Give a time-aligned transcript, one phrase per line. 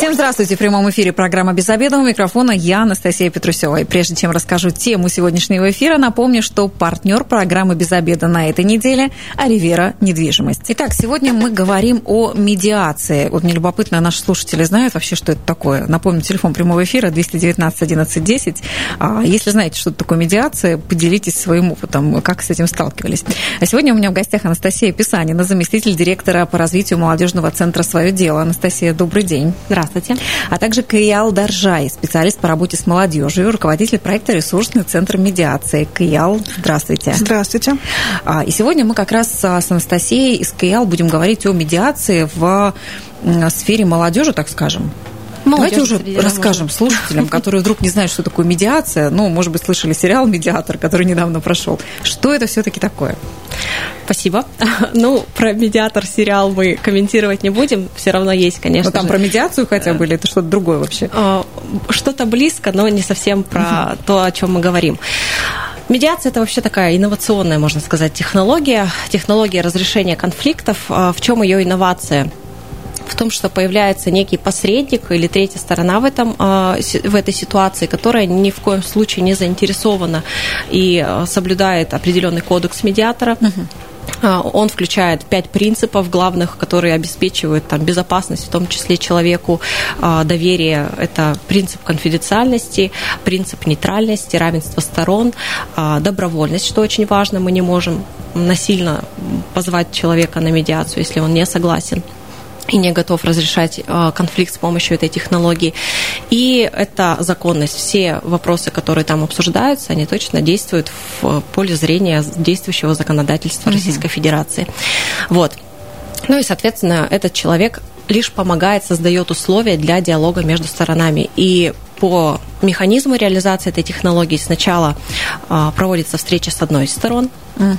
[0.00, 0.56] Всем здравствуйте.
[0.56, 1.98] В прямом эфире программа «Без обеда».
[1.98, 3.82] У микрофона я, Анастасия Петрусева.
[3.82, 8.64] И прежде чем расскажу тему сегодняшнего эфира, напомню, что партнер программы «Без обеда» на этой
[8.64, 10.62] неделе– Аривера недвижимость.
[10.68, 13.28] Итак, сегодня мы говорим о медиации.
[13.28, 15.86] Вот мне любопытно, наши слушатели знают вообще, что это такое.
[15.86, 18.62] Напомню, телефон прямого эфира 219 11 10.
[19.24, 23.22] Если знаете, что это такое медиация, поделитесь своим опытом, как с этим сталкивались.
[23.60, 28.12] А сегодня у меня в гостях Анастасия Писанина, заместитель директора по развитию молодежного центра «Свое
[28.12, 28.40] дело».
[28.40, 29.52] Анастасия, добрый день.
[29.66, 29.89] Здравствуйте.
[29.90, 30.22] Здравствуйте.
[30.48, 35.88] А также Каял Даржай, специалист по работе с молодежью, руководитель проекта «Ресурсный центр медиации».
[35.92, 37.12] Каял, здравствуйте.
[37.14, 37.76] Здравствуйте.
[38.24, 42.74] А, и сегодня мы как раз с Анастасией из Каял будем говорить о медиации в
[43.50, 44.90] сфере молодежи, так скажем.
[45.44, 49.10] Молодежь Давайте уже расскажем слушателям, которые вдруг не знают, что такое медиация.
[49.10, 51.80] Ну, может быть, слышали сериал «Медиатор», который недавно прошел.
[52.02, 53.16] Что это все-таки такое?
[54.04, 54.44] Спасибо.
[54.92, 57.88] Ну, про медиатор сериал мы комментировать не будем.
[57.94, 58.90] Все равно есть, конечно.
[58.90, 59.08] Но там же.
[59.08, 61.08] про медиацию хотя бы или это что-то другое вообще?
[61.12, 61.46] А,
[61.90, 64.98] что-то близко, но не совсем про то, о чем мы говорим.
[65.88, 70.78] Медиация– это вообще такая инновационная, можно сказать, технология, технология разрешения конфликтов.
[70.88, 72.30] А, в чем ее инновация?
[73.10, 77.86] В том, что появляется некий посредник или третья сторона в, этом, а, в этой ситуации,
[77.86, 80.22] которая ни в коем случае не заинтересована
[80.70, 83.36] и а, соблюдает определенный кодекс медиатора.
[84.22, 89.60] Он включает пять принципов главных, которые обеспечивают там, безопасность, в том числе человеку,
[90.24, 90.88] доверие.
[90.98, 92.90] Это принцип конфиденциальности,
[93.24, 95.32] принцип нейтральности, равенство сторон,
[96.00, 97.40] добровольность, что очень важно.
[97.40, 99.04] Мы не можем насильно
[99.54, 102.02] позвать человека на медиацию, если он не согласен
[102.70, 105.74] и не готов разрешать э, конфликт с помощью этой технологии.
[106.30, 107.76] И это законность.
[107.76, 110.90] Все вопросы, которые там обсуждаются, они точно действуют
[111.20, 114.66] в поле зрения действующего законодательства Российской Федерации.
[115.28, 115.52] Вот.
[116.28, 121.30] Ну и, соответственно, этот человек лишь помогает, создает условия для диалога между сторонами.
[121.36, 124.96] И по механизму реализации этой технологии сначала
[125.48, 127.76] э, проводится встреча с одной из сторон, угу.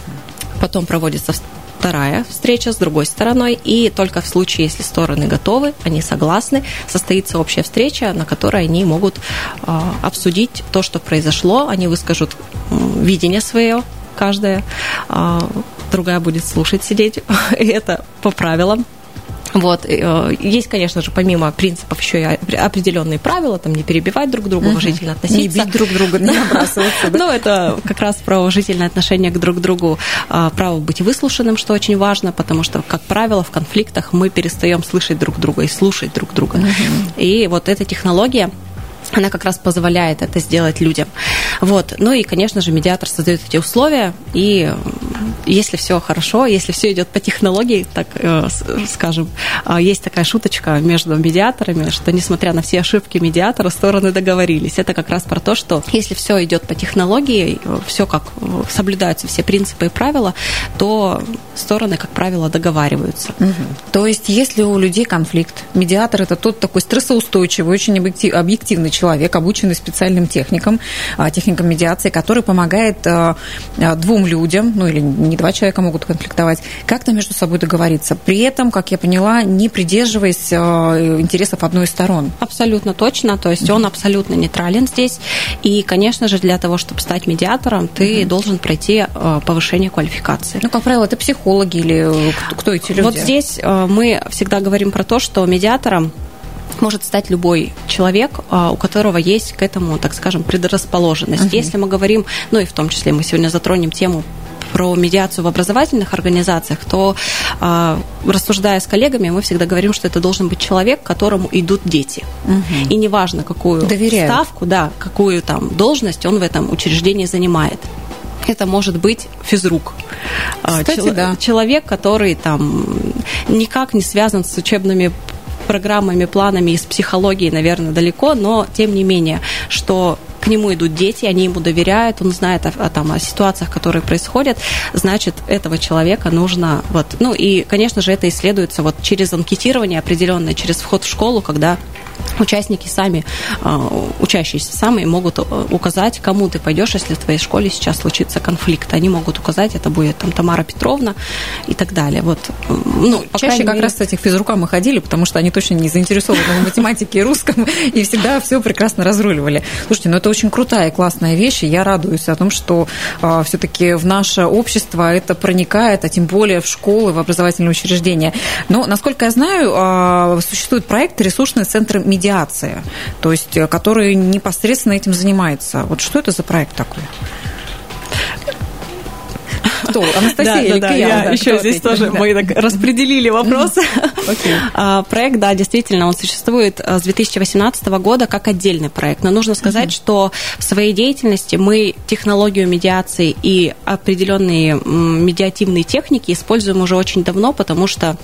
[0.59, 1.33] потом проводится
[1.81, 7.39] вторая встреча с другой стороной, и только в случае, если стороны готовы, они согласны, состоится
[7.39, 12.37] общая встреча, на которой они могут э, обсудить то, что произошло, они выскажут
[12.69, 13.81] видение свое,
[14.15, 14.63] каждая,
[15.91, 17.17] другая будет слушать, сидеть,
[17.59, 18.85] и это по правилам
[19.53, 19.85] вот.
[19.85, 24.67] Э, есть, конечно же, помимо принципов еще и определенные правила, там не перебивать друг друга,
[24.67, 25.41] уважительно относиться.
[25.41, 27.09] Не бить друг друга, не набрасываться.
[27.11, 31.73] Ну, это как раз про уважительное отношение к друг другу, а, право быть выслушанным, что
[31.73, 36.13] очень важно, потому что, как правило, в конфликтах мы перестаем слышать друг друга и слушать
[36.13, 36.59] друг друга.
[37.17, 38.49] И вот эта технология,
[39.17, 41.07] она как раз позволяет это сделать людям.
[41.59, 41.95] Вот.
[41.97, 44.73] Ну и, конечно же, медиатор создает эти условия, и
[45.45, 48.47] если все хорошо, если все идет по технологии, так э,
[48.87, 49.29] скажем,
[49.65, 54.77] а, есть такая шуточка между медиаторами, что несмотря на все ошибки медиатора, стороны договорились.
[54.77, 59.27] Это как раз про то, что если все идет по технологии, все как э, соблюдаются
[59.27, 60.33] все принципы и правила,
[60.77, 61.21] то
[61.55, 63.33] стороны, как правило, договариваются.
[63.39, 63.53] Угу.
[63.91, 69.75] То есть, если у людей конфликт, медиатор это тот такой стрессоустойчивый, очень объективный человек, обученный
[69.75, 70.79] специальным техникам,
[71.17, 73.35] а, техникам медиации, который помогает а,
[73.77, 78.15] двум людям, ну или не два человека могут конфликтовать, как-то между собой договориться.
[78.15, 80.55] При этом, как я поняла, не придерживаясь э,
[81.19, 82.31] интересов одной из сторон.
[82.39, 83.37] Абсолютно точно.
[83.37, 85.19] То есть он абсолютно нейтрален здесь.
[85.63, 88.27] И, конечно же, для того, чтобы стать медиатором, ты mm-hmm.
[88.27, 90.59] должен пройти э, повышение квалификации.
[90.61, 93.01] Ну, как правило, это психологи или кто эти люди?
[93.01, 96.11] Вот здесь э, мы всегда говорим про то, что медиатором
[96.81, 101.43] может стать любой человек, у которого есть к этому, так скажем, предрасположенность.
[101.43, 101.55] Uh-huh.
[101.55, 104.23] Если мы говорим, ну и в том числе мы сегодня затронем тему
[104.71, 107.15] про медиацию в образовательных организациях, то
[107.59, 111.81] а, рассуждая с коллегами, мы всегда говорим, что это должен быть человек, к которому идут
[111.85, 112.23] дети.
[112.45, 112.89] Угу.
[112.89, 114.31] И неважно, какую Доверяют.
[114.31, 117.79] ставку, да, какую там должность он в этом учреждении занимает
[118.47, 119.93] это может быть физрук.
[120.63, 121.35] А, Кстати, Чел- да.
[121.37, 122.85] Человек, который там
[123.47, 125.11] никак не связан с учебными
[125.71, 129.39] программами, планами из психологии, наверное, далеко, но тем не менее,
[129.69, 133.69] что к нему идут дети, они ему доверяют, он знает о, о, там, о ситуациях,
[133.69, 134.57] которые происходят,
[134.91, 136.83] значит, этого человека нужно...
[136.89, 141.41] Вот, ну и, конечно же, это исследуется вот через анкетирование определенное, через вход в школу,
[141.41, 141.77] когда
[142.39, 143.25] участники сами,
[144.19, 145.39] учащиеся сами могут
[145.71, 148.93] указать, кому ты пойдешь, если в твоей школе сейчас случится конфликт.
[148.93, 151.15] Они могут указать, это будет там Тамара Петровна
[151.67, 152.21] и так далее.
[152.21, 153.81] Вот, ну, Чаще как мере...
[153.81, 157.23] раз, кстати, к физрукам мы ходили, потому что они точно не заинтересованы в математике и
[157.23, 157.63] русском,
[157.93, 159.63] и всегда все прекрасно разруливали.
[159.87, 162.87] Слушайте, ну это очень крутая и классная вещь, и я радуюсь о том, что
[163.21, 168.33] а, все-таки в наше общество это проникает, а тем более в школы, в образовательные учреждения.
[168.69, 172.83] Но, насколько я знаю, а, существует проект «Ресурсный центр медиации»,
[173.21, 175.83] то есть, э, который непосредственно этим занимается.
[175.83, 177.03] Вот что это за проект такой?
[179.83, 180.03] Кто?
[180.17, 182.19] Анастасия да, да, да, я да, еще здесь тоже да.
[182.19, 183.81] мы так распределили вопросы.
[183.81, 184.55] Okay.
[184.73, 189.23] А, проект, да, действительно, он существует э, с 2018 года как отдельный проект.
[189.23, 189.95] Но нужно сказать, uh-huh.
[189.95, 197.53] что в своей деятельности мы технологию медиации и определенные медиативные техники используем уже очень давно,
[197.53, 198.17] потому что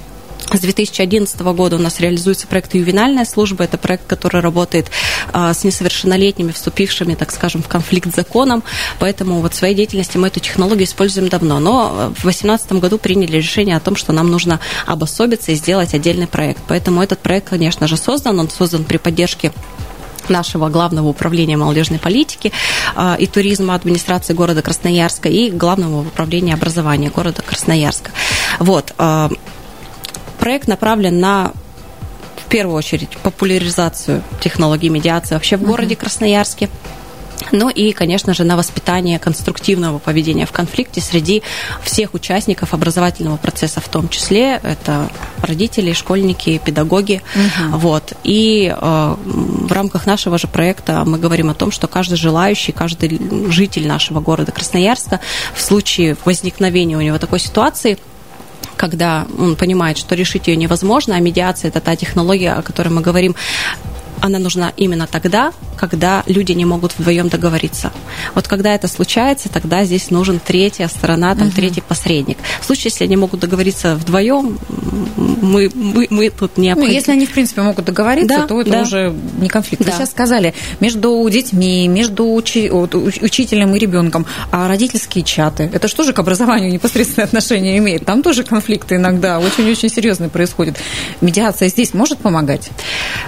[0.54, 3.66] с 2011 года у нас реализуется проект «Ювенальная служба».
[3.66, 4.89] Это проект, который работает
[5.34, 8.63] а, с несовершеннолетними, вступившими, так скажем, в конфликт с законом.
[9.00, 11.60] Поэтому вот в своей деятельности мы эту технологию используем давно.
[11.60, 16.28] Но в 2018 году приняли решение о том, что нам нужно обособиться и сделать отдельный
[16.28, 16.62] проект.
[16.68, 18.39] Поэтому этот проект, конечно же, создан.
[18.39, 19.51] Он создан при поддержке
[20.30, 22.51] нашего главного управления молодежной политики
[22.95, 28.12] а, и туризма администрации города Красноярска и главного управления образования города Красноярска.
[28.60, 28.94] Вот.
[30.39, 31.51] Проект направлен на
[32.38, 36.00] в первую очередь популяризацию технологий медиации вообще в городе uh-huh.
[36.00, 36.69] Красноярске.
[37.51, 41.44] Ну и, конечно же, на воспитание конструктивного поведения в конфликте среди
[41.84, 45.10] всех участников образовательного процесса, в том числе это
[45.42, 47.22] родители, школьники, педагоги.
[47.36, 47.78] Угу.
[47.78, 48.13] Вот.
[48.24, 53.19] И э, в рамках нашего же проекта мы говорим о том, что каждый желающий, каждый
[53.50, 55.19] житель нашего города Красноярска
[55.54, 57.98] в случае возникновения у него такой ситуации–
[58.77, 63.01] когда он понимает, что решить ее невозможно, а медиация это та технология, о которой мы
[63.01, 63.35] говорим,
[64.22, 67.92] она нужна именно тогда, когда люди не могут вдвоем договориться.
[68.36, 71.56] Вот когда это случается, тогда здесь нужен третья сторона, там, угу.
[71.56, 72.38] третий посредник.
[72.62, 74.58] В случае, если они могут договориться вдвоем,
[75.16, 78.72] мы, мы, мы тут не Ну, если они, в принципе, могут договориться, да, то это
[78.72, 78.81] да.
[78.81, 79.84] уже не конфликт.
[79.84, 79.92] Да.
[79.92, 86.04] Вы сейчас сказали, между детьми, между учи, учителем и ребенком, а родительские чаты, это что
[86.04, 88.06] же к образованию непосредственное отношение имеет?
[88.06, 90.78] Там тоже конфликты иногда очень-очень серьезные происходят.
[91.22, 92.70] Медиация здесь может помогать?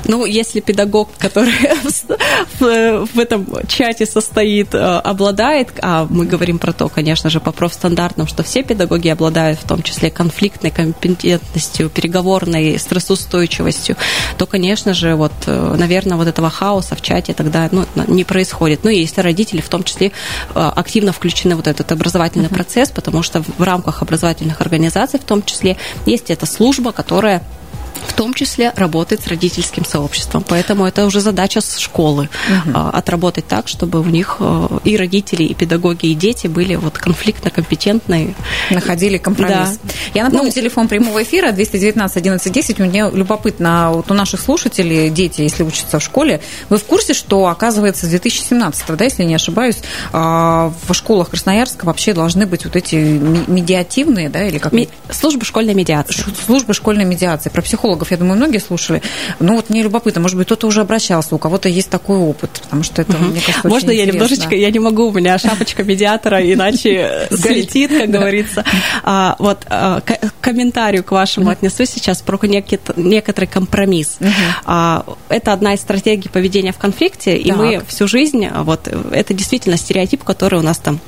[0.05, 0.78] Ну, если педагог,
[1.17, 1.53] который
[2.59, 7.51] в, в этом чате состоит, э, обладает, а мы говорим про то, конечно же, по
[7.51, 13.95] профстандартам, что все педагоги обладают в том числе конфликтной компетентностью, переговорной стрессоустойчивостью,
[14.37, 18.83] то, конечно же, вот, э, наверное, вот этого хаоса в чате тогда ну, не происходит.
[18.83, 20.07] Ну и если родители в том числе
[20.55, 22.53] э, активно включены в вот этот образовательный uh-huh.
[22.53, 25.75] процесс, потому что в рамках образовательных организаций в том числе
[26.05, 27.43] есть эта служба, которая
[28.07, 30.43] в том числе работает с родительским сообществом.
[30.47, 32.79] Поэтому это уже задача с школы угу.
[32.93, 38.35] отработать так, чтобы у них э, и родители, и педагоги, и дети были вот конфликтно-компетентные.
[38.69, 39.79] Находили компромисс.
[39.83, 39.93] Да.
[40.13, 42.79] Я напомню, ну, телефон прямого эфира 219 11 10.
[42.79, 47.47] Мне любопытно, вот у наших слушателей, дети, если учатся в школе, вы в курсе, что,
[47.47, 49.77] оказывается, с 2017, да, если не ошибаюсь,
[50.11, 54.73] а, в школах Красноярска вообще должны быть вот эти медиативные, да, или как?
[55.11, 56.23] Служба школьной медиации.
[56.45, 57.49] Служба школьной медиации.
[57.49, 59.01] Про психологов психологов, я думаю, многие слушали.
[59.39, 62.83] Но вот мне любопытно, может быть, кто-то уже обращался, у кого-то есть такой опыт, потому
[62.83, 64.13] что это, мне кажется, Можно я интересно.
[64.13, 68.63] немножечко, я не могу, у меня шапочка медиатора, иначе слетит, как говорится.
[69.03, 72.39] А, вот к комментарию к вашему отнесу сейчас про
[72.95, 74.19] некоторый компромисс.
[74.65, 79.77] А, это одна из стратегий поведения в конфликте, и мы всю жизнь, вот это действительно
[79.77, 80.99] стереотип, который у нас там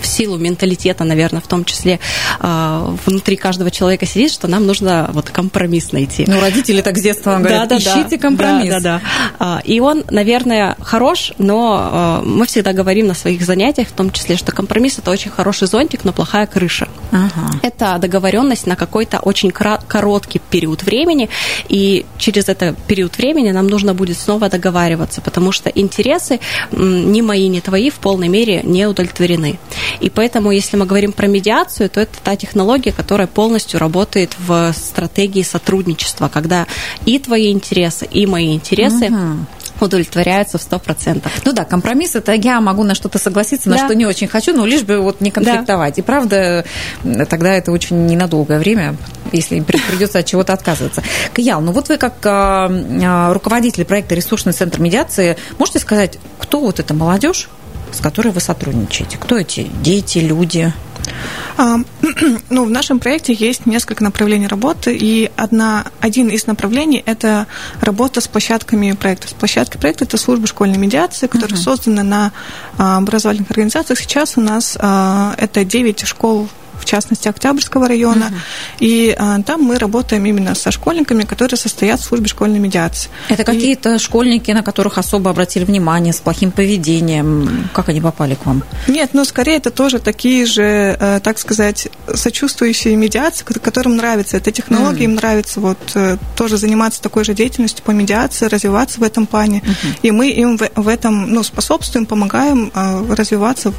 [0.00, 2.00] в силу менталитета, наверное, в том числе
[2.40, 6.24] э, внутри каждого человека сидит, что нам нужно вот компромисс найти.
[6.26, 8.70] Ну, родители так с детства вам говорят, да, да, ищите компромисс.
[8.70, 9.00] Да, да,
[9.38, 9.60] да.
[9.64, 14.36] И он, наверное, хорош, но э, мы всегда говорим на своих занятиях, в том числе,
[14.36, 16.88] что компромисс– это очень хороший зонтик, но плохая крыша.
[17.10, 17.50] Ага.
[17.62, 21.28] Это договоренность на какой-то очень короткий период времени,
[21.68, 26.40] и через этот период времени нам нужно будет снова договариваться, потому что интересы
[26.72, 29.58] ни мои, ни твои в полной мере не удовлетворены.
[30.00, 34.72] И поэтому, если мы говорим про медиацию, то это та технология, которая полностью работает в
[34.72, 36.66] стратегии сотрудничества, когда
[37.04, 39.46] и твои интересы, и мои интересы угу
[39.80, 41.26] удовлетворяются в 100%.
[41.44, 43.84] Ну да, компромисс– это я могу на что-то согласиться, на да.
[43.84, 45.96] что не очень хочу, но лишь бы вот не конфликтовать.
[45.96, 46.00] Да.
[46.00, 46.64] И правда,
[47.28, 48.96] тогда это очень ненадолгое время,
[49.32, 51.02] если придется от чего-то отказываться.
[51.32, 56.60] Каял, ну вот вы как а, а, руководитель проекта «Ресурсный центр медиации» можете сказать, кто
[56.60, 57.48] вот эта молодежь,
[57.92, 59.18] с которой вы сотрудничаете?
[59.18, 60.72] Кто эти дети, люди?
[61.56, 61.78] А,
[62.50, 67.46] ну, в нашем проекте есть несколько направлений работы, и одна, один из направлений– это
[67.80, 69.28] работа с площадками проекта.
[69.28, 71.62] С площадкой проекта– это служба школьной медиации, которая uh-huh.
[71.62, 72.32] создана на
[72.78, 73.98] а, образовательных организациях.
[73.98, 76.48] Сейчас у нас а, это 9 школ
[76.80, 78.26] в частности Октябрьского района.
[78.26, 78.34] Угу.
[78.80, 83.10] И а, там мы работаем именно со школьниками, которые состоят в службе школьной медиации.
[83.28, 87.68] Это какие-то школьники, на которых особо обратили внимание, с плохим поведением?
[87.72, 88.62] Как они попали к вам?
[88.88, 94.50] Нет, ну скорее это тоже такие же, э, так сказать, сочувствующие медиации, которым нравится эта
[94.52, 95.04] технология, mm.
[95.04, 99.62] им нравится вот э, тоже заниматься такой же деятельностью по медиации, развиваться в этом плане.
[99.64, 99.98] Uh-huh.
[100.02, 103.72] И мы им в, в этом ну, способствуем, помогаем э, развиваться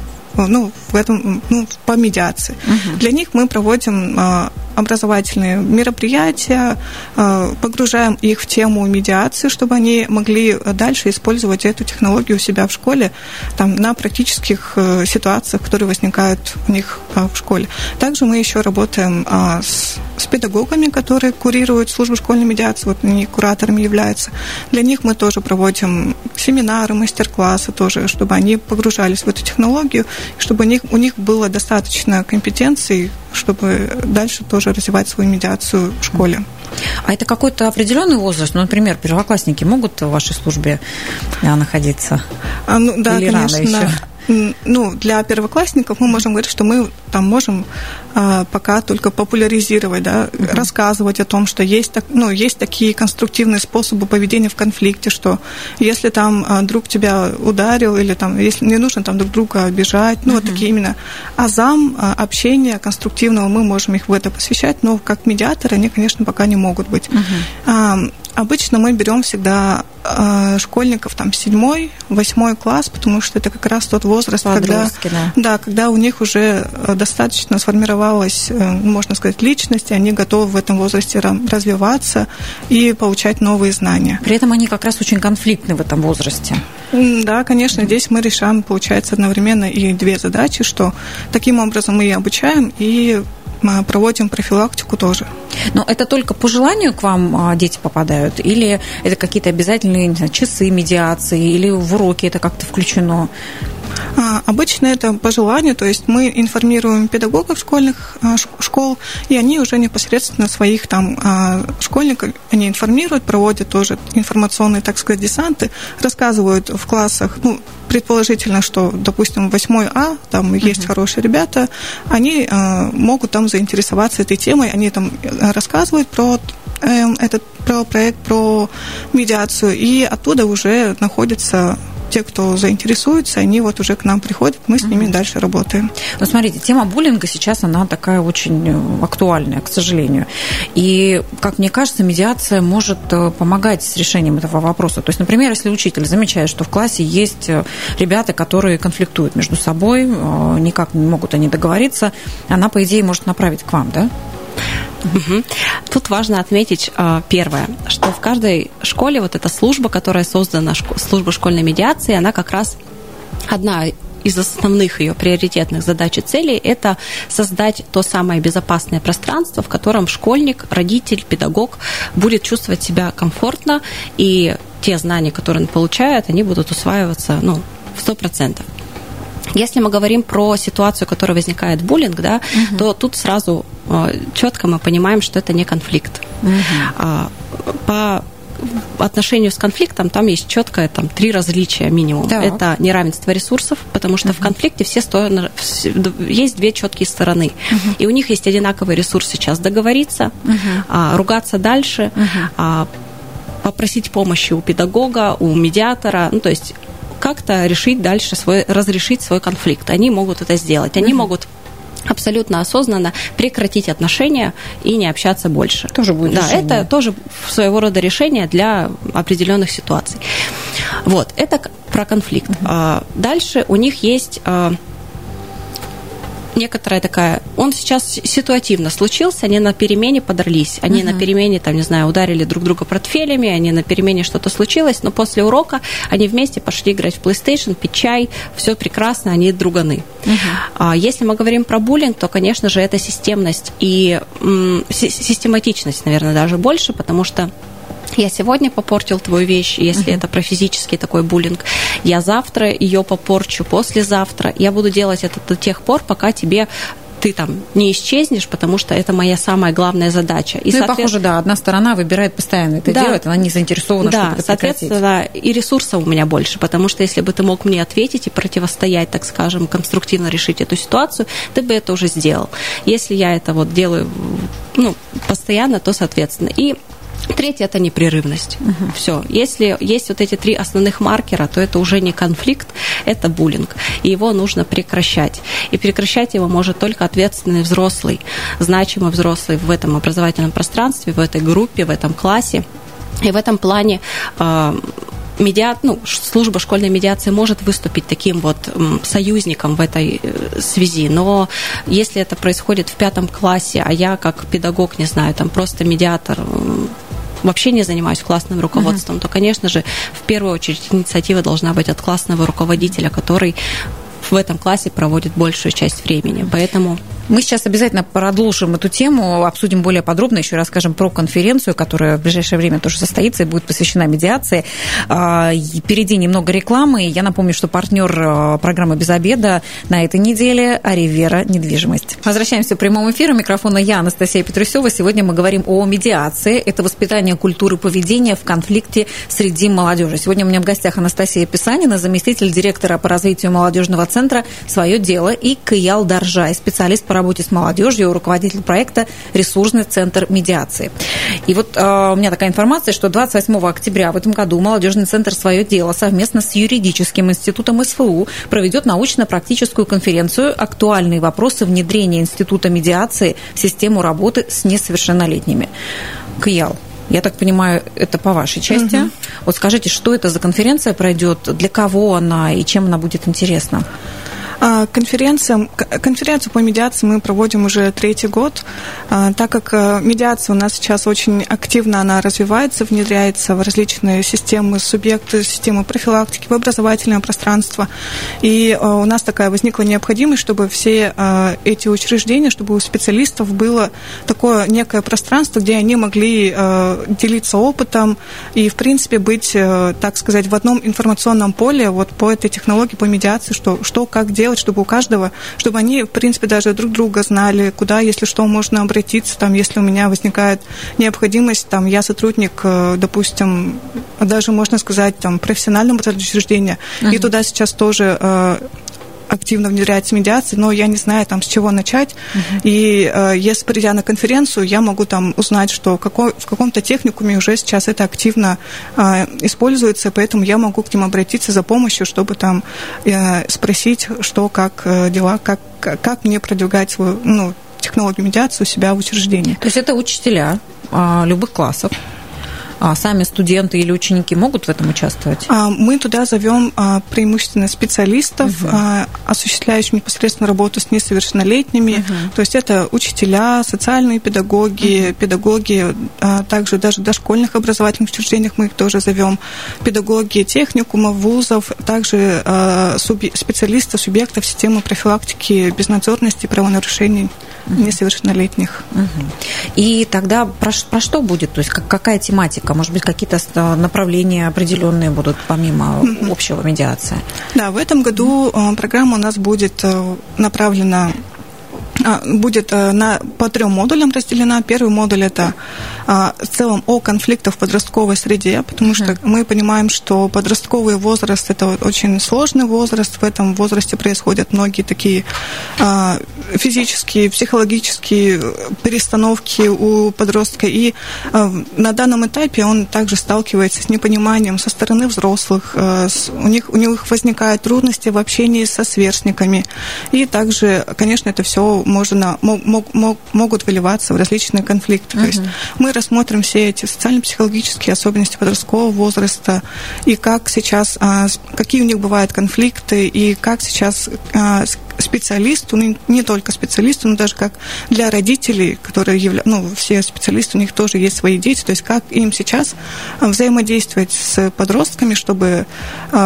[0.46, 2.54] ну, в этом, ну, по медиации.
[2.66, 2.98] Угу.
[2.98, 6.76] Для них мы проводим а, образовательные мероприятия,
[7.16, 12.66] а, погружаем их в тему медиации, чтобы они могли дальше использовать эту технологию у себя
[12.66, 13.10] в школе
[13.56, 17.68] там, на практических э, ситуациях, которые возникают у них а, в школе.
[17.98, 19.26] Также мы еще работаем
[19.62, 24.30] с, с педагогами, которые курируют службу школьной медиации, вот они кураторами являются.
[24.72, 30.06] Для них мы тоже проводим семинары, мастер-классы тоже, чтобы они погружались в эту технологию
[30.38, 36.04] чтобы у них, у них было достаточно компетенций, чтобы дальше тоже развивать свою медиацию в
[36.04, 36.44] школе.
[37.04, 38.54] А это какой-то определенный возраст?
[38.54, 40.80] Ну, например, первоклассники могут в вашей службе
[41.42, 42.22] а, находиться?
[42.66, 43.58] А, ну, да, Или конечно.
[43.58, 43.84] Рано
[44.28, 44.54] еще?
[44.64, 47.64] ну, для первоклассников мы можем говорить, что мы там можем
[48.50, 50.54] пока только популяризировать, да, uh-huh.
[50.54, 55.38] рассказывать о том, что есть, так, ну, есть такие конструктивные способы поведения в конфликте, что
[55.78, 60.20] если там а, друг тебя ударил или там, если не нужно там друг друга обижать,
[60.24, 60.36] ну, uh-huh.
[60.36, 60.96] вот такие именно
[61.36, 66.24] азам, а, общения конструктивного, мы можем их в это посвящать, но как медиаторы они, конечно,
[66.24, 67.08] пока не могут быть.
[67.66, 67.98] А,
[68.34, 73.86] обычно мы берем всегда а, школьников там седьмой, восьмой класс, потому что это как раз
[73.86, 75.10] тот возраст, когда, да.
[75.36, 77.58] да, когда у них уже э, достаточно
[78.08, 82.26] сформировалась, э, можно сказать, личность, и они готовы в этом возрасте развиваться
[82.68, 84.20] и получать новые знания.
[84.24, 86.56] При этом они как раз очень конфликтны в этом возрасте.
[86.92, 90.92] Да, конечно, здесь мы решаем, получается, одновременно и две задачи, что
[91.32, 93.22] таким образом мы и обучаем, и
[93.62, 95.26] мы проводим профилактику тоже.
[95.74, 98.40] Но это только по желанию к вам а, дети попадают?
[98.40, 101.52] Или это какие-то обязательные знаю, часы медиации?
[101.54, 103.28] Или в уроки это как-то включено?
[104.16, 109.60] А, обычно это по желанию, то есть мы информируем педагогов школьных а, школ, и они
[109.60, 116.68] уже непосредственно своих там а, школьников, они информируют, проводят тоже информационные, так сказать, десанты, рассказывают
[116.68, 120.58] в классах, ну, предположительно, что, допустим, 8 А, там uh-huh.
[120.58, 121.68] есть хорошие ребята,
[122.10, 122.48] они
[122.92, 126.38] могут там заинтересоваться этой темой, они там рассказывают про
[126.82, 128.68] эм, этот про проект, про
[129.12, 131.78] медиацию, и оттуда уже находится
[132.10, 135.12] те, кто заинтересуется, они вот уже к нам приходят, мы с ними угу.
[135.12, 135.90] дальше работаем.
[136.18, 140.26] Ну, смотрите, тема буллинга сейчас, она такая очень э, актуальная, к сожалению.
[140.74, 145.02] И, как мне кажется, медиация может э, помогать с решением этого вопроса.
[145.02, 147.64] То есть, например, если учитель замечает, что в классе есть э,
[147.98, 152.12] ребята, которые конфликтуют между собой, никак не могут они договориться,
[152.48, 154.10] она, по идее, может направить к вам, да?
[155.04, 155.42] Угу.
[155.90, 161.32] Тут важно отметить а, первое, что в каждой школе вот эта служба, которая создана, служба
[161.32, 162.76] школьной медиации, она как раз
[163.48, 163.86] одна
[164.24, 166.96] из основных ее приоритетных задач и целей– это
[167.28, 171.78] создать то самое безопасное пространство, в котором школьник, родитель, педагог
[172.14, 173.80] будет чувствовать себя комфортно,
[174.16, 177.62] и те знания, которые он получает, они будут усваиваться ну,
[177.96, 178.60] в 100%.
[179.58, 182.76] Если мы говорим про ситуацию, которая возникает буллинг, да, угу.
[182.78, 186.20] то тут сразу э, четко мы понимаем, что это не конфликт.
[186.42, 187.30] Угу.
[187.86, 188.22] По
[188.98, 192.28] отношению с конфликтом там есть четкое там три различия минимум.
[192.28, 192.44] Так.
[192.44, 195.50] Это неравенство ресурсов, потому что uh в конфликте все стороны
[196.18, 201.16] есть две четкие стороны, uh и у них есть одинаковый ресурс сейчас договориться, uh а,
[201.16, 202.88] ругаться дальше, uh а,
[203.62, 206.74] попросить помощи у педагога, у медиатора, ну то есть
[207.18, 209.90] как-то решить дальше свой, разрешить свой конфликт.
[209.90, 210.96] Они могут это сделать.
[210.96, 211.22] Они угу.
[211.22, 211.48] могут
[212.06, 215.88] абсолютно осознанно прекратить отношения и не общаться больше.
[215.88, 216.64] Тоже будет Да, решение.
[216.64, 217.14] это тоже
[217.48, 220.18] своего рода решение для определенных ситуаций.
[221.04, 221.60] Вот, это
[221.92, 222.50] про конфликт.
[222.50, 223.04] Угу.
[223.14, 224.72] Дальше у них есть а,
[226.58, 227.42] некоторая такая...
[227.56, 231.12] Он сейчас ситуативно случился, они на перемене подрались, они uh-huh.
[231.12, 235.10] на перемене, там, не знаю, ударили друг друга портфелями, они на перемене что-то случилось, но
[235.10, 240.02] после урока они вместе пошли играть в PlayStation, пить чай, все прекрасно, они друганы.
[240.24, 240.36] Uh-huh.
[240.74, 246.34] А если мы говорим про буллинг, то, конечно же, это системность и м- систематичность, наверное,
[246.34, 247.50] даже больше, потому что
[248.18, 250.16] я сегодня попортил твою вещь, если uh-huh.
[250.16, 251.64] это про физический такой буллинг,
[252.04, 254.52] я завтра ее попорчу, послезавтра.
[254.58, 256.68] Я буду делать это до тех пор, пока тебе
[257.20, 260.58] ты там не исчезнешь, потому что это моя самая главная задача.
[260.58, 260.98] И, ну, соответ...
[260.98, 263.04] и похоже, да, одна сторона выбирает постоянно это да.
[263.04, 265.44] делать, она не заинтересована, да, чтобы это соответственно, прекратить.
[265.44, 269.10] и ресурсов у меня больше, потому что если бы ты мог мне ответить и противостоять,
[269.10, 272.50] так скажем, конструктивно решить эту ситуацию, ты бы это уже сделал.
[272.86, 274.08] Если я это вот делаю
[274.76, 274.94] ну,
[275.26, 276.50] постоянно, то соответственно.
[276.56, 276.76] И
[277.36, 278.58] Третье это непрерывность.
[278.60, 278.92] Угу.
[278.94, 279.24] Все.
[279.28, 282.68] Если есть вот эти три основных маркера, то это уже не конфликт,
[283.04, 283.76] это буллинг.
[284.02, 285.40] И его нужно прекращать.
[285.70, 288.20] И прекращать его может только ответственный взрослый,
[288.58, 292.64] значимый взрослый в этом образовательном пространстве, в этой группе, в этом классе.
[293.22, 294.00] И в этом плане
[294.38, 294.80] э,
[295.38, 295.76] медиа...
[295.82, 298.56] ну, служба школьной медиации может выступить таким вот
[299.02, 301.48] союзником в этой э, связи, но
[301.86, 306.38] если это происходит в пятом классе, а я как педагог, не знаю, там просто медиатор
[307.42, 309.20] вообще не занимаюсь классным руководством, uh-huh.
[309.20, 313.54] то, конечно же, в первую очередь инициатива должна быть от классного руководителя, который
[314.30, 316.46] в этом классе проводит большую часть времени.
[316.50, 322.16] Поэтому мы сейчас обязательно продолжим эту тему, обсудим более подробно, еще расскажем про конференцию, которая
[322.16, 324.64] в ближайшее время тоже состоится и будет посвящена медиации.
[325.08, 327.06] А, впереди немного рекламы.
[327.06, 332.18] Я напомню, что партнер а, программы «Без обеда» на этой неделе– Аривера недвижимость.
[332.24, 333.34] Возвращаемся в прямом эфире.
[333.34, 334.90] Микрофона я, Анастасия Петрусева.
[334.90, 336.58] Сегодня мы говорим о медиации.
[336.58, 340.16] Это воспитание культуры поведения в конфликте среди молодежи.
[340.16, 345.32] Сегодня у меня в гостях Анастасия Писанина, заместитель директора по развитию молодежного центра «Свое дело»
[345.32, 350.90] и Каял Даржай, специалист по работе с молодежью, руководитель проекта «Ресурсный центр медиации».
[351.46, 355.34] И вот э, у меня такая информация, что 28 октября в этом году молодежный центр
[355.34, 363.36] «Свое дело» совместно с юридическим институтом СФУ проведет научно-практическую конференцию «Актуальные вопросы внедрения института медиации
[363.54, 365.68] в систему работы с несовершеннолетними».
[366.42, 366.76] Киял,
[367.10, 368.96] я так понимаю, это по вашей части.
[368.96, 369.10] Угу.
[369.46, 373.84] Вот скажите, что это за конференция пройдет, для кого она и чем она будет интересна?
[374.60, 375.68] А, конференция,
[376.02, 378.64] конференцию по медиации мы проводим уже третий год,
[379.08, 384.22] а, так как э, медиация у нас сейчас очень активно она развивается, внедряется в различные
[384.24, 387.88] системы, субъекты, системы профилактики, в образовательное пространство.
[388.42, 393.52] И э, у нас такая возникла необходимость, чтобы все э, эти учреждения, чтобы у специалистов
[393.52, 393.90] было
[394.26, 398.16] такое некое пространство, где они могли делиться опытом
[398.54, 403.04] и, в принципе, быть, так сказать, в одном информационном поле вот по этой технологии, по
[403.04, 406.90] медиации, что, что как делать делать, чтобы у каждого, чтобы они, в принципе, даже друг
[406.90, 410.62] друга знали, куда, если что, можно обратиться, там, если у меня возникает
[410.96, 413.78] необходимость, там, я сотрудник, э, допустим,
[414.20, 417.14] даже, можно сказать, там, профессионального учреждения, uh-huh.
[417.14, 418.58] и туда сейчас тоже э,
[419.28, 422.14] активно внедряется медиация, но я не знаю, там, с чего начать.
[422.34, 422.60] Uh-huh.
[422.64, 427.36] И э, если придя на конференцию, я могу там узнать, что какой, в каком-то техникуме
[427.36, 428.58] уже сейчас это активно
[428.96, 432.62] э, используется, поэтому я могу к ним обратиться за помощью, чтобы там
[433.04, 438.66] э, спросить, что, как э, дела, как, как мне продвигать свою ну, технологию медиации у
[438.66, 439.54] себя в учреждении.
[439.54, 440.58] То есть это учителя
[440.90, 441.92] э, любых классов?
[442.80, 445.46] А сами студенты или ученики могут в этом участвовать?
[445.48, 448.70] А, мы туда зовем а, преимущественно специалистов, угу.
[449.26, 451.92] осуществляющих непосредственно работу с несовершеннолетними.
[451.92, 452.30] Угу.
[452.36, 455.14] То есть это учителя, социальные педагоги, угу.
[455.14, 455.94] педагоги,
[456.48, 459.38] также даже в дошкольных образовательных учреждениях мы их тоже зовем,
[459.84, 462.42] педагоги техникумов, вузов, также
[462.98, 467.28] специалисты субъектов системы профилактики безнадзорности и правонарушений
[467.66, 467.82] угу.
[467.82, 468.84] несовершеннолетних.
[468.92, 469.02] Угу.
[469.76, 471.52] И тогда про, про что будет?
[471.52, 472.67] То есть какая тематика?
[472.74, 473.38] Может быть, какие-то
[473.76, 477.18] направления определенные будут помимо общего медиации?
[477.54, 478.76] Да, в этом году угу.
[478.76, 481.12] программа у нас будет э, направлена
[482.04, 484.62] а, будет э, на, по трем модулям разделена.
[484.62, 485.54] Первый модуль это
[486.06, 491.50] а, в целом о конфликтах в подростковой среде, потому что мы понимаем, что подростковый возраст
[491.50, 493.20] это очень сложный возраст.
[493.20, 495.24] В этом возрасте происходят многие такие
[495.80, 496.18] а,
[496.54, 498.40] физические, психологические
[498.82, 500.66] перестановки у подростка.
[500.66, 500.94] И
[501.32, 505.76] на данном этапе он также сталкивается с непониманием со стороны взрослых.
[505.76, 509.64] у, них, у них возникают трудности в общении со сверстниками.
[510.12, 515.16] И также, конечно, это все можно, мог, мог, могут выливаться в различные конфликты.
[515.16, 515.20] Uh-huh.
[515.20, 515.42] То есть
[515.78, 519.62] мы рассмотрим все эти социально-психологические особенности подросткового возраста
[520.04, 524.64] и как сейчас, а, какие у них бывают конфликты и как сейчас а,
[524.98, 527.52] специалисту, ну, не только специалисту, но даже как
[527.90, 531.82] для родителей, которые являются, ну, все специалисты, у них тоже есть свои дети, то есть
[531.82, 532.74] как им сейчас
[533.20, 535.66] взаимодействовать с подростками, чтобы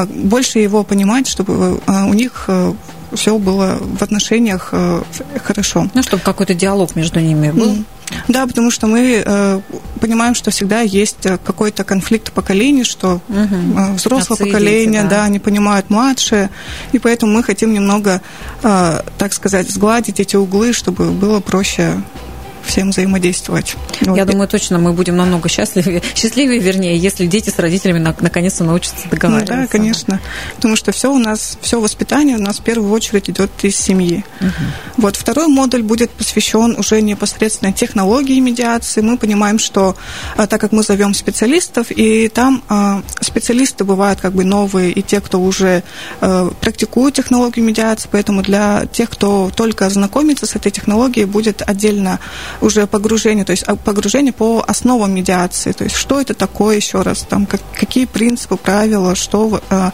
[0.08, 2.48] больше его понимать, чтобы у них
[3.14, 5.02] все было в отношениях э,
[5.44, 5.88] хорошо.
[5.94, 7.84] Ну, чтобы какой-то диалог между ними был.
[8.28, 9.60] Да, потому что мы э,
[10.00, 13.94] понимаем, что всегда есть э, какой-то конфликт поколений, что угу.
[13.94, 15.22] взрослое Отцы поколение, дети, да.
[15.22, 16.50] да, не понимают младшие,
[16.92, 18.20] и поэтому мы хотим немного,
[18.62, 22.02] э, так сказать, сгладить эти углы, чтобы было проще
[22.64, 23.76] всем взаимодействовать.
[24.00, 24.16] Вот.
[24.16, 29.08] Я думаю, точно мы будем намного счастливее, счастливее, вернее, если дети с родителями наконец-то научатся
[29.10, 29.54] договариваться.
[29.54, 30.20] Ну, да, конечно.
[30.56, 34.24] Потому что все у нас, все воспитание у нас в первую очередь идет из семьи.
[34.40, 34.48] Угу.
[34.98, 39.00] Вот второй модуль будет посвящен уже непосредственно технологии медиации.
[39.00, 39.96] Мы понимаем, что
[40.36, 45.02] а, так как мы зовем специалистов, и там а, специалисты бывают как бы новые, и
[45.02, 45.82] те, кто уже
[46.20, 52.20] а, практикует технологию медиации, поэтому для тех, кто только знакомится с этой технологией, будет отдельно
[52.60, 57.02] уже погружение, то есть а, погружение по основам медиации, то есть что это такое еще
[57.02, 59.90] раз, там как, какие принципы, правила, что, э,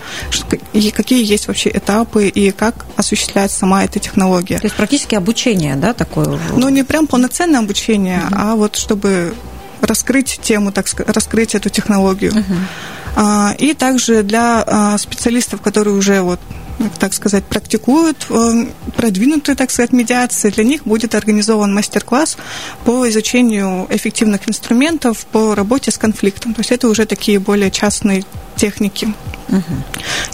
[0.73, 4.59] и какие есть вообще этапы и как осуществляется сама эта технология.
[4.59, 6.39] То есть практически обучение, да, такое?
[6.57, 8.37] Ну не прям полноценное обучение, угу.
[8.37, 9.35] а вот чтобы
[9.81, 12.33] раскрыть тему, так сказать, раскрыть эту технологию.
[12.33, 13.25] Угу.
[13.59, 16.41] И также для а, специалистов, которые уже вот
[16.99, 22.37] так сказать, практикуют э, продвинутые, так сказать, медиации, для них будет организован мастер-класс
[22.85, 26.55] по изучению эффективных инструментов по работе с конфликтом.
[26.55, 28.25] То есть это уже такие более частные
[28.57, 29.09] техники.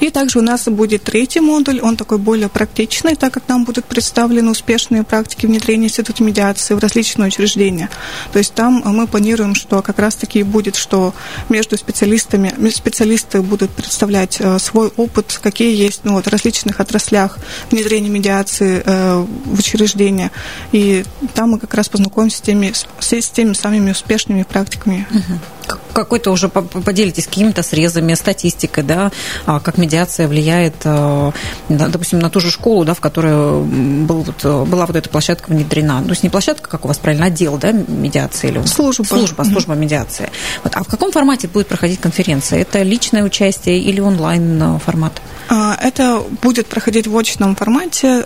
[0.00, 3.84] И также у нас будет третий модуль, он такой более практичный, так как нам будут
[3.84, 7.88] представлены успешные практики внедрения института медиации в различные учреждения.
[8.32, 11.14] То есть там мы планируем, что как раз-таки будет, что
[11.48, 17.38] между специалистами, специалисты будут представлять э, свой опыт, какие есть ну, вот, в различных отраслях
[17.70, 20.30] внедрения медиации э, в учреждения.
[20.72, 25.06] И там мы как раз познакомимся с теми, с, с теми самыми успешными практиками.
[25.10, 25.40] Угу
[25.92, 29.10] какой-то уже поделитесь какими-то срезами, статистикой, да,
[29.46, 31.32] а как медиация влияет, э,
[31.68, 36.02] допустим, на ту же школу, да, в которой был, вот, была вот эта площадка внедрена.
[36.02, 39.74] То есть не площадка, как у вас правильно, отдел, да, медиации или служба, служба, служба
[39.74, 40.30] медиации.
[40.62, 40.74] Вот.
[40.74, 42.60] А в каком формате будет проходить конференция?
[42.60, 45.20] Это личное участие или онлайн э, формат?
[45.48, 48.24] А, это будет проходить в очном формате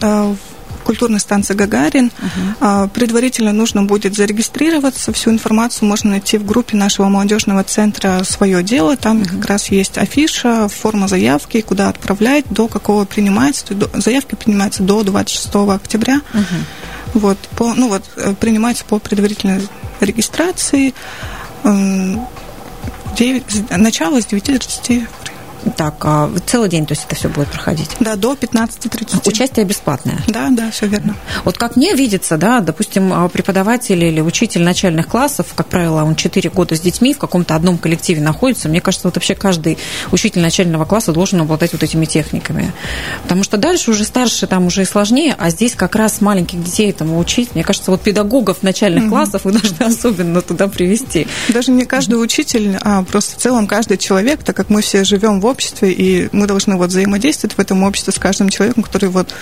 [0.88, 2.06] культурной станции Гагарин.
[2.06, 2.88] Угу.
[2.94, 5.12] Предварительно нужно будет зарегистрироваться.
[5.12, 8.96] Всю информацию можно найти в группе нашего молодежного центра «Свое дело».
[8.96, 9.28] Там угу.
[9.28, 13.66] как раз есть афиша, форма заявки, куда отправлять, до какого принимается.
[13.92, 16.22] Заявки принимаются до 26 октября.
[16.32, 17.20] Угу.
[17.20, 19.60] Вот, по, ну вот, э, принимается по предварительной
[20.00, 20.94] регистрации.
[21.64, 25.06] 9, начало с 9.30
[25.76, 27.90] так, а целый день, то есть это все будет проходить?
[28.00, 29.28] Да, до 15.30.
[29.28, 30.18] Участие бесплатное?
[30.28, 31.14] Да, да, все верно.
[31.44, 36.16] Вот как мне видится, да, допустим, а, преподаватель или учитель начальных классов, как правило, он
[36.16, 39.78] 4 года с детьми в каком-то одном коллективе находится, мне кажется, вот вообще каждый
[40.12, 42.72] учитель начального класса должен обладать вот этими техниками.
[43.22, 46.90] Потому что дальше уже старше, там уже и сложнее, а здесь как раз маленьких детей
[46.90, 47.54] этому учить.
[47.54, 49.08] Мне кажется, вот педагогов начальных mm-hmm.
[49.08, 51.26] классов вы должны особенно туда привести.
[51.48, 55.40] Даже не каждый учитель, а просто в целом каждый человек, так как мы все живем
[55.40, 59.34] в обществе, и мы должны вот взаимодействовать в этом обществе с каждым человеком, который вот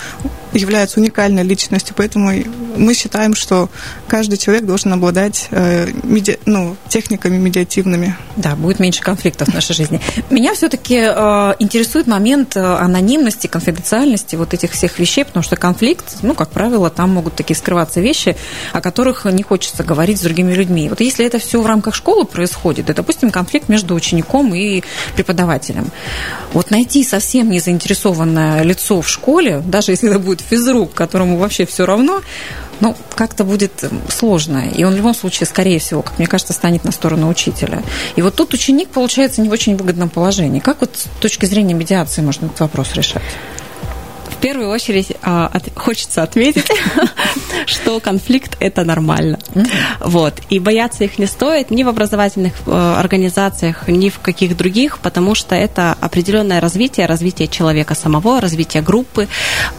[0.57, 1.93] является уникальной личностью.
[1.97, 2.31] Поэтому
[2.75, 3.69] мы считаем, что
[4.07, 6.39] каждый человек должен обладать э, меди...
[6.45, 8.15] ну, техниками медиативными.
[8.35, 9.99] Да, будет меньше конфликтов в нашей жизни.
[10.29, 16.17] Меня все-таки э, интересует момент э, анонимности, конфиденциальности вот этих всех вещей, потому что конфликт,
[16.21, 18.35] ну, как правило, там могут такие скрываться вещи,
[18.73, 20.89] о которых не хочется говорить с другими людьми.
[20.89, 24.83] Вот если это все в рамках школы происходит, да, допустим, конфликт между учеником и
[25.15, 25.91] преподавателем,
[26.53, 31.65] вот найти совсем не заинтересованное лицо в школе, даже если это будет физрук, которому вообще
[31.65, 32.21] все равно,
[32.79, 34.63] ну, как-то будет сложно.
[34.75, 37.81] И он в любом случае, скорее всего, как мне кажется, станет на сторону учителя.
[38.15, 40.59] И вот тут ученик, получается, не в очень выгодном положении.
[40.59, 43.23] Как вот с точки зрения медиации можно этот вопрос решать?
[44.37, 46.67] В первую очередь а, хочется отметить,
[47.65, 49.39] что конфликт это нормально.
[49.99, 50.35] Вот.
[50.51, 55.33] И бояться их не стоит ни в образовательных э, организациях, ни в каких других, потому
[55.33, 59.27] что это определенное развитие, развитие человека самого, развитие группы,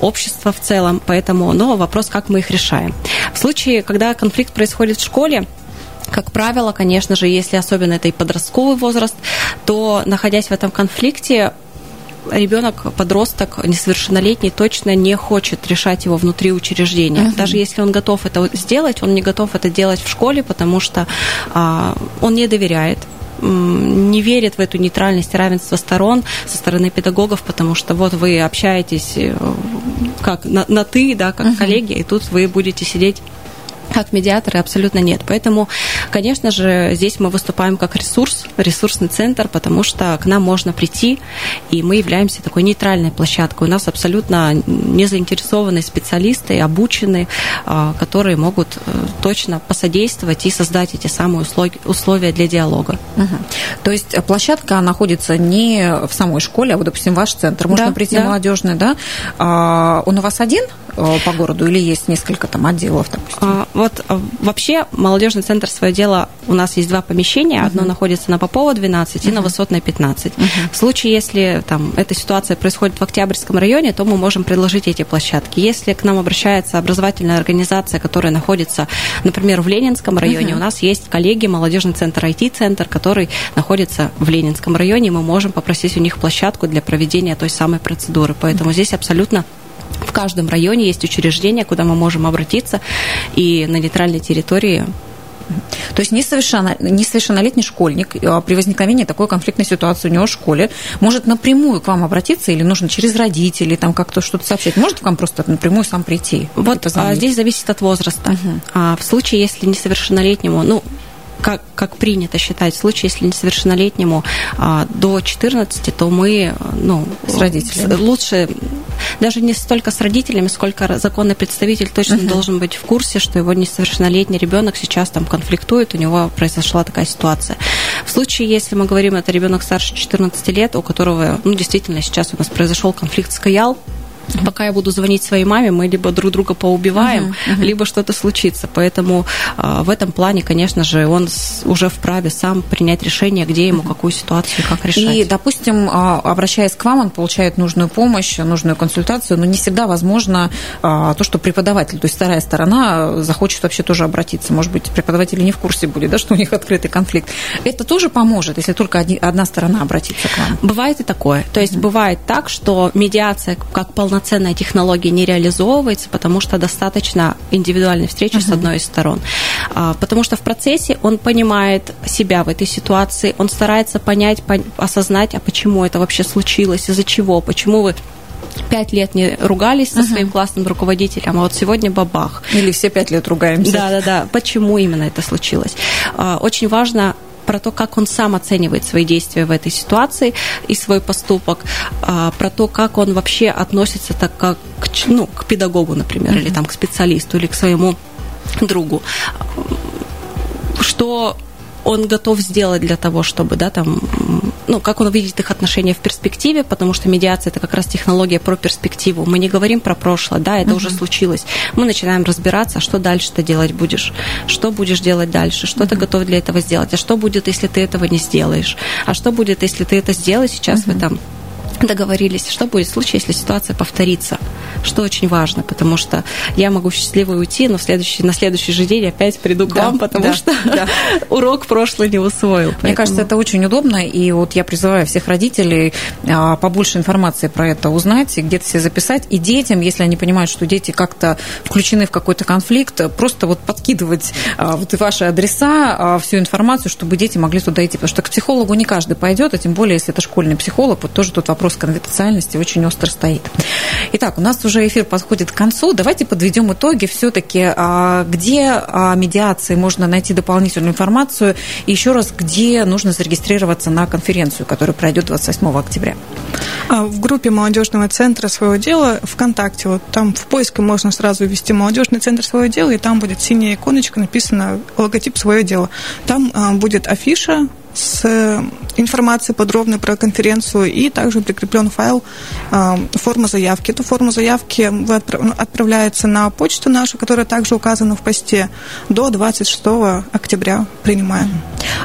[0.01, 1.01] общества в целом.
[1.07, 2.92] Поэтому, но вопрос, как мы их решаем.
[3.33, 5.47] В случае, когда конфликт происходит в школе,
[6.11, 9.14] как правило, конечно же, если особенно это и подростковый возраст,
[9.66, 11.53] то, находясь в этом конфликте,
[12.31, 17.22] ребенок, подросток, несовершеннолетний, точно не хочет решать его внутри учреждения.
[17.22, 17.37] Uh-huh.
[17.37, 21.07] Даже если он готов это сделать, он не готов это делать в школе, потому что
[21.54, 22.98] а, он не доверяет
[23.40, 28.40] не верит в эту нейтральность и равенство сторон со стороны педагогов, потому что вот вы
[28.40, 29.37] общаетесь э,
[30.22, 31.57] как на, на ты, да, как uh-huh.
[31.57, 33.22] коллеги, и тут вы будете сидеть
[33.92, 35.22] как медиаторы абсолютно нет.
[35.27, 35.68] Поэтому,
[36.11, 41.18] конечно же, здесь мы выступаем как ресурс, ресурсный центр, потому что к нам можно прийти,
[41.70, 43.68] и мы являемся такой нейтральной площадкой.
[43.68, 47.29] У нас абсолютно не заинтересованные специалисты, обученные,
[47.64, 48.90] а, которые могут э,
[49.22, 51.44] точно посодействовать и создать эти самые
[51.85, 52.98] условия для диалога.
[53.16, 53.27] Угу.
[53.83, 57.68] То есть площадка находится не в самой школе, а вот, допустим, ваш центр.
[57.68, 58.24] Можно да, прийти да.
[58.24, 58.96] молодежный, да?
[59.38, 60.64] А, он у вас один
[60.96, 63.66] э, по городу или есть несколько там отделов, допустим?
[63.78, 67.86] Вот а, вообще молодежный центр свое дело, у нас есть два помещения, одно uh-huh.
[67.86, 69.28] находится на Попова 12 uh-huh.
[69.28, 70.32] и на Высотной 15.
[70.32, 70.46] Uh-huh.
[70.72, 75.04] В случае, если там эта ситуация происходит в Октябрьском районе, то мы можем предложить эти
[75.04, 75.60] площадки.
[75.60, 78.88] Если к нам обращается образовательная организация, которая находится,
[79.22, 80.56] например, в Ленинском районе, uh-huh.
[80.56, 85.96] у нас есть коллеги, молодежный центр IT-центр, который находится в Ленинском районе, мы можем попросить
[85.96, 88.34] у них площадку для проведения той самой процедуры.
[88.40, 88.74] Поэтому uh-huh.
[88.74, 89.44] здесь абсолютно
[90.00, 92.80] в каждом районе есть учреждение, куда мы можем обратиться,
[93.37, 94.84] и на нейтральной территории
[95.94, 100.70] то есть несовершенно, несовершеннолетний школьник а, при возникновении такой конфликтной ситуации у него в школе
[101.00, 104.76] может напрямую к вам обратиться или нужно через родителей там как-то что-то сообщать?
[104.76, 106.48] Может к вам просто напрямую сам прийти?
[106.54, 108.32] Вот а, здесь зависит от возраста.
[108.32, 108.61] Угу.
[108.74, 110.82] А, в случае, если несовершеннолетнему, ну,
[111.40, 114.24] как, как принято считать, в случае, если несовершеннолетнему
[114.57, 117.94] а, до 14, то мы ну, с родителями.
[117.94, 118.48] лучше
[119.20, 122.29] даже не столько с родителями, сколько законный представитель точно uh-huh.
[122.29, 127.05] должен быть в курсе, что его несовершеннолетний ребенок сейчас там конфликтует, у него произошла такая
[127.05, 127.57] ситуация.
[128.05, 132.35] В случае, если мы говорим, это ребенок старше 14 лет, у которого ну, действительно сейчас
[132.35, 133.79] у нас произошел конфликт с Каял,
[134.44, 137.64] пока я буду звонить своей маме, мы либо друг друга поубиваем, uh-huh, uh-huh.
[137.64, 138.68] либо что-то случится.
[138.72, 143.68] Поэтому э, в этом плане, конечно же, он с, уже вправе сам принять решение, где
[143.68, 143.88] ему uh-huh.
[143.88, 145.16] какую ситуацию, как решать.
[145.16, 149.86] И, допустим, а, обращаясь к вам, он получает нужную помощь, нужную консультацию, но не всегда
[149.86, 150.50] возможно
[150.82, 154.52] э, то, что преподаватель, то есть вторая сторона захочет вообще тоже обратиться.
[154.52, 157.28] Может быть, преподаватель не в курсе будет, да, что у них открытый конфликт.
[157.64, 160.58] Это тоже поможет, если только одна сторона обратится к вам.
[160.62, 161.44] Бывает и такое.
[161.52, 161.80] То есть uh-huh.
[161.80, 168.35] бывает так, что медиация как полноценная полноценная технология не реализовывается, потому что достаточно индивидуальной встречи
[168.35, 168.48] uh-huh.
[168.48, 169.20] с одной из сторон.
[169.74, 174.42] А, потому что в процессе он понимает себя в этой ситуации, он старается понять,
[174.76, 177.94] осознать, а почему это вообще случилось, из-за чего, почему вы
[178.70, 180.33] пять лет не ругались со своим uh-huh.
[180.33, 182.42] классным руководителем, а вот сегодня бабах.
[182.52, 183.72] Или все пять лет ругаемся.
[183.72, 184.28] Да, да, да.
[184.33, 185.76] Почему именно это случилось?
[186.16, 187.14] А, очень важно
[187.48, 190.34] про то, как он сам оценивает свои действия в этой ситуации
[190.68, 191.64] и свой поступок,
[192.02, 196.40] а, про то, как он вообще относится так как к, ну, к педагогу, например, mm-hmm.
[196.40, 197.96] или там к специалисту, или к своему
[198.61, 199.02] другу.
[200.82, 201.38] Что
[201.88, 203.98] он готов сделать для того, чтобы, да, там,
[204.66, 208.38] ну, как он видит их отношения в перспективе, потому что медиация это как раз технология
[208.38, 209.24] про перспективу.
[209.24, 210.77] Мы не говорим про прошлое, да, это uh-huh.
[210.77, 211.46] уже случилось.
[211.72, 214.12] Мы начинаем разбираться, что дальше ты делать будешь,
[214.46, 215.88] что будешь делать дальше, что uh-huh.
[215.88, 219.33] ты готов для этого сделать, а что будет, если ты этого не сделаешь, а что
[219.33, 220.92] будет, если ты это сделаешь сейчас uh-huh.
[220.92, 221.20] в этом
[221.86, 224.38] договорились, что будет в случае, если ситуация повторится,
[224.82, 226.24] что очень важно, потому что
[226.56, 229.86] я могу счастливо уйти, но в следующий, на следующий же день опять приду к да,
[229.86, 230.88] вам, потому да, что да.
[231.30, 232.68] урок прошлый не усвоил.
[232.68, 232.88] Поэтому...
[232.88, 235.92] Мне кажется, это очень удобно, и вот я призываю всех родителей
[236.26, 240.66] а, побольше информации про это узнать, где-то себе записать, и детям, если они понимают, что
[240.66, 246.38] дети как-то включены в какой-то конфликт, просто вот подкидывать а, вот ваши адреса, а, всю
[246.38, 249.74] информацию, чтобы дети могли туда идти, потому что к психологу не каждый пойдет, а тем
[249.74, 253.42] более, если это школьный психолог, вот тоже тут вопрос вопрос конфиденциальности очень остро стоит.
[254.12, 255.92] Итак, у нас уже эфир подходит к концу.
[255.92, 261.54] Давайте подведем итоги все-таки, а, где о медиации можно найти дополнительную информацию,
[261.87, 266.16] и еще раз, где нужно зарегистрироваться на конференцию, которая пройдет 28 октября.
[266.88, 271.74] А, в группе молодежного центра своего дела ВКонтакте, вот там в поиске можно сразу ввести
[271.74, 275.90] молодежный центр своего дела, и там будет синяя иконочка, написано логотип свое дело.
[276.26, 278.62] Там а, будет афиша с э,
[278.96, 282.22] информацией подробной про конференцию и также прикреплен файл
[282.70, 283.90] э, форма заявки.
[283.90, 288.70] Эту форму заявки ну, отправляется на почту нашу, которая также указана в посте.
[289.08, 289.82] До 26
[290.32, 291.50] октября принимаем.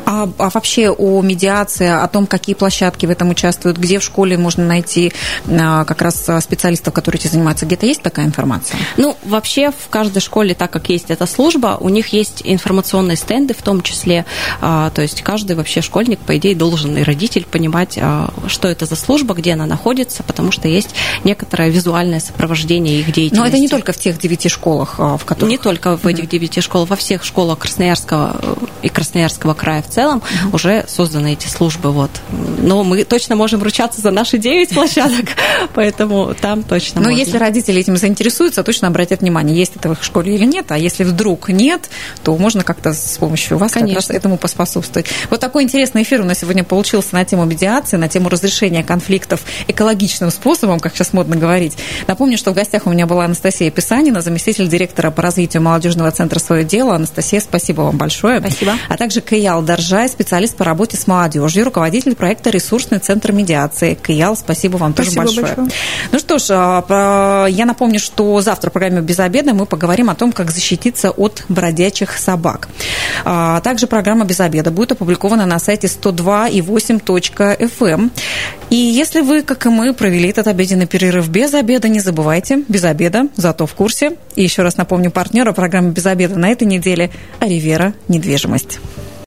[0.06, 4.38] А, а вообще о медиации, о том, какие площадки в этом участвуют, где в школе
[4.38, 5.14] можно найти
[5.48, 8.80] а, как раз специалистов, которые этим занимаются, где-то есть такая информация?
[8.98, 13.54] Ну, вообще в каждой школе, так как есть эта служба, у них есть информационные стенды
[13.54, 14.26] в том числе,
[14.62, 18.00] а, то есть каждый вообще школьник, по идее, должен и родитель понимать,
[18.48, 20.90] что это за служба, где она находится, потому что есть
[21.24, 23.36] некоторое визуальное сопровождение их деятельности.
[23.36, 25.50] Но это не только в тех девяти школах, в которых...
[25.50, 30.20] Не только в этих девяти школах, во всех школах Красноярского и Красноярского края в целом
[30.20, 30.56] mm-hmm.
[30.56, 31.92] уже созданы эти службы.
[31.92, 32.12] Вот.
[32.32, 35.26] Но мы точно можем ручаться за наши девять площадок,
[35.74, 37.20] поэтому там точно Но можно.
[37.20, 40.72] если родители этим заинтересуются, точно обратят внимание, есть это в их школе или нет.
[40.72, 41.90] А если вдруг нет,
[42.24, 43.96] то можно как-то с помощью вас Конечно.
[43.96, 45.08] как раз этому поспособствовать.
[45.30, 49.42] Вот такой интересный эфир у нас сегодня получился на тему медиации, на тему разрешения конфликтов
[49.68, 51.76] экологичным способом, как сейчас модно говорить.
[52.06, 56.38] Напомню, что в гостях у меня была Анастасия Писанина, заместитель директора по развитию молодежного центра
[56.38, 56.94] «Свое дело».
[56.94, 58.40] Анастасия, спасибо вам большое.
[58.40, 58.74] Спасибо.
[58.88, 63.96] А также Каял Доржай, специалист по работе с молодежью, руководитель проекта «Ресурсный центр медиации».
[64.00, 65.56] Каял, спасибо вам спасибо тоже большое.
[65.56, 65.80] большое.
[66.12, 70.16] Ну что ж, а, я напомню, что завтра в программе «Без обеда» мы поговорим о
[70.16, 72.70] том, как защититься от бродячих собак.
[73.26, 77.94] А, также программа «Без обеда» будет опубликована на сайте 102,8.fm.
[77.94, 78.12] Эм.
[78.70, 82.84] И если вы, как и мы, провели этот обеденный перерыв без обеда, не забывайте, без
[82.84, 84.18] обеда, зато в курсе.
[84.36, 88.80] И еще раз напомню партнера программы «Без обеда» на этой неделе– Аривера недвижимость.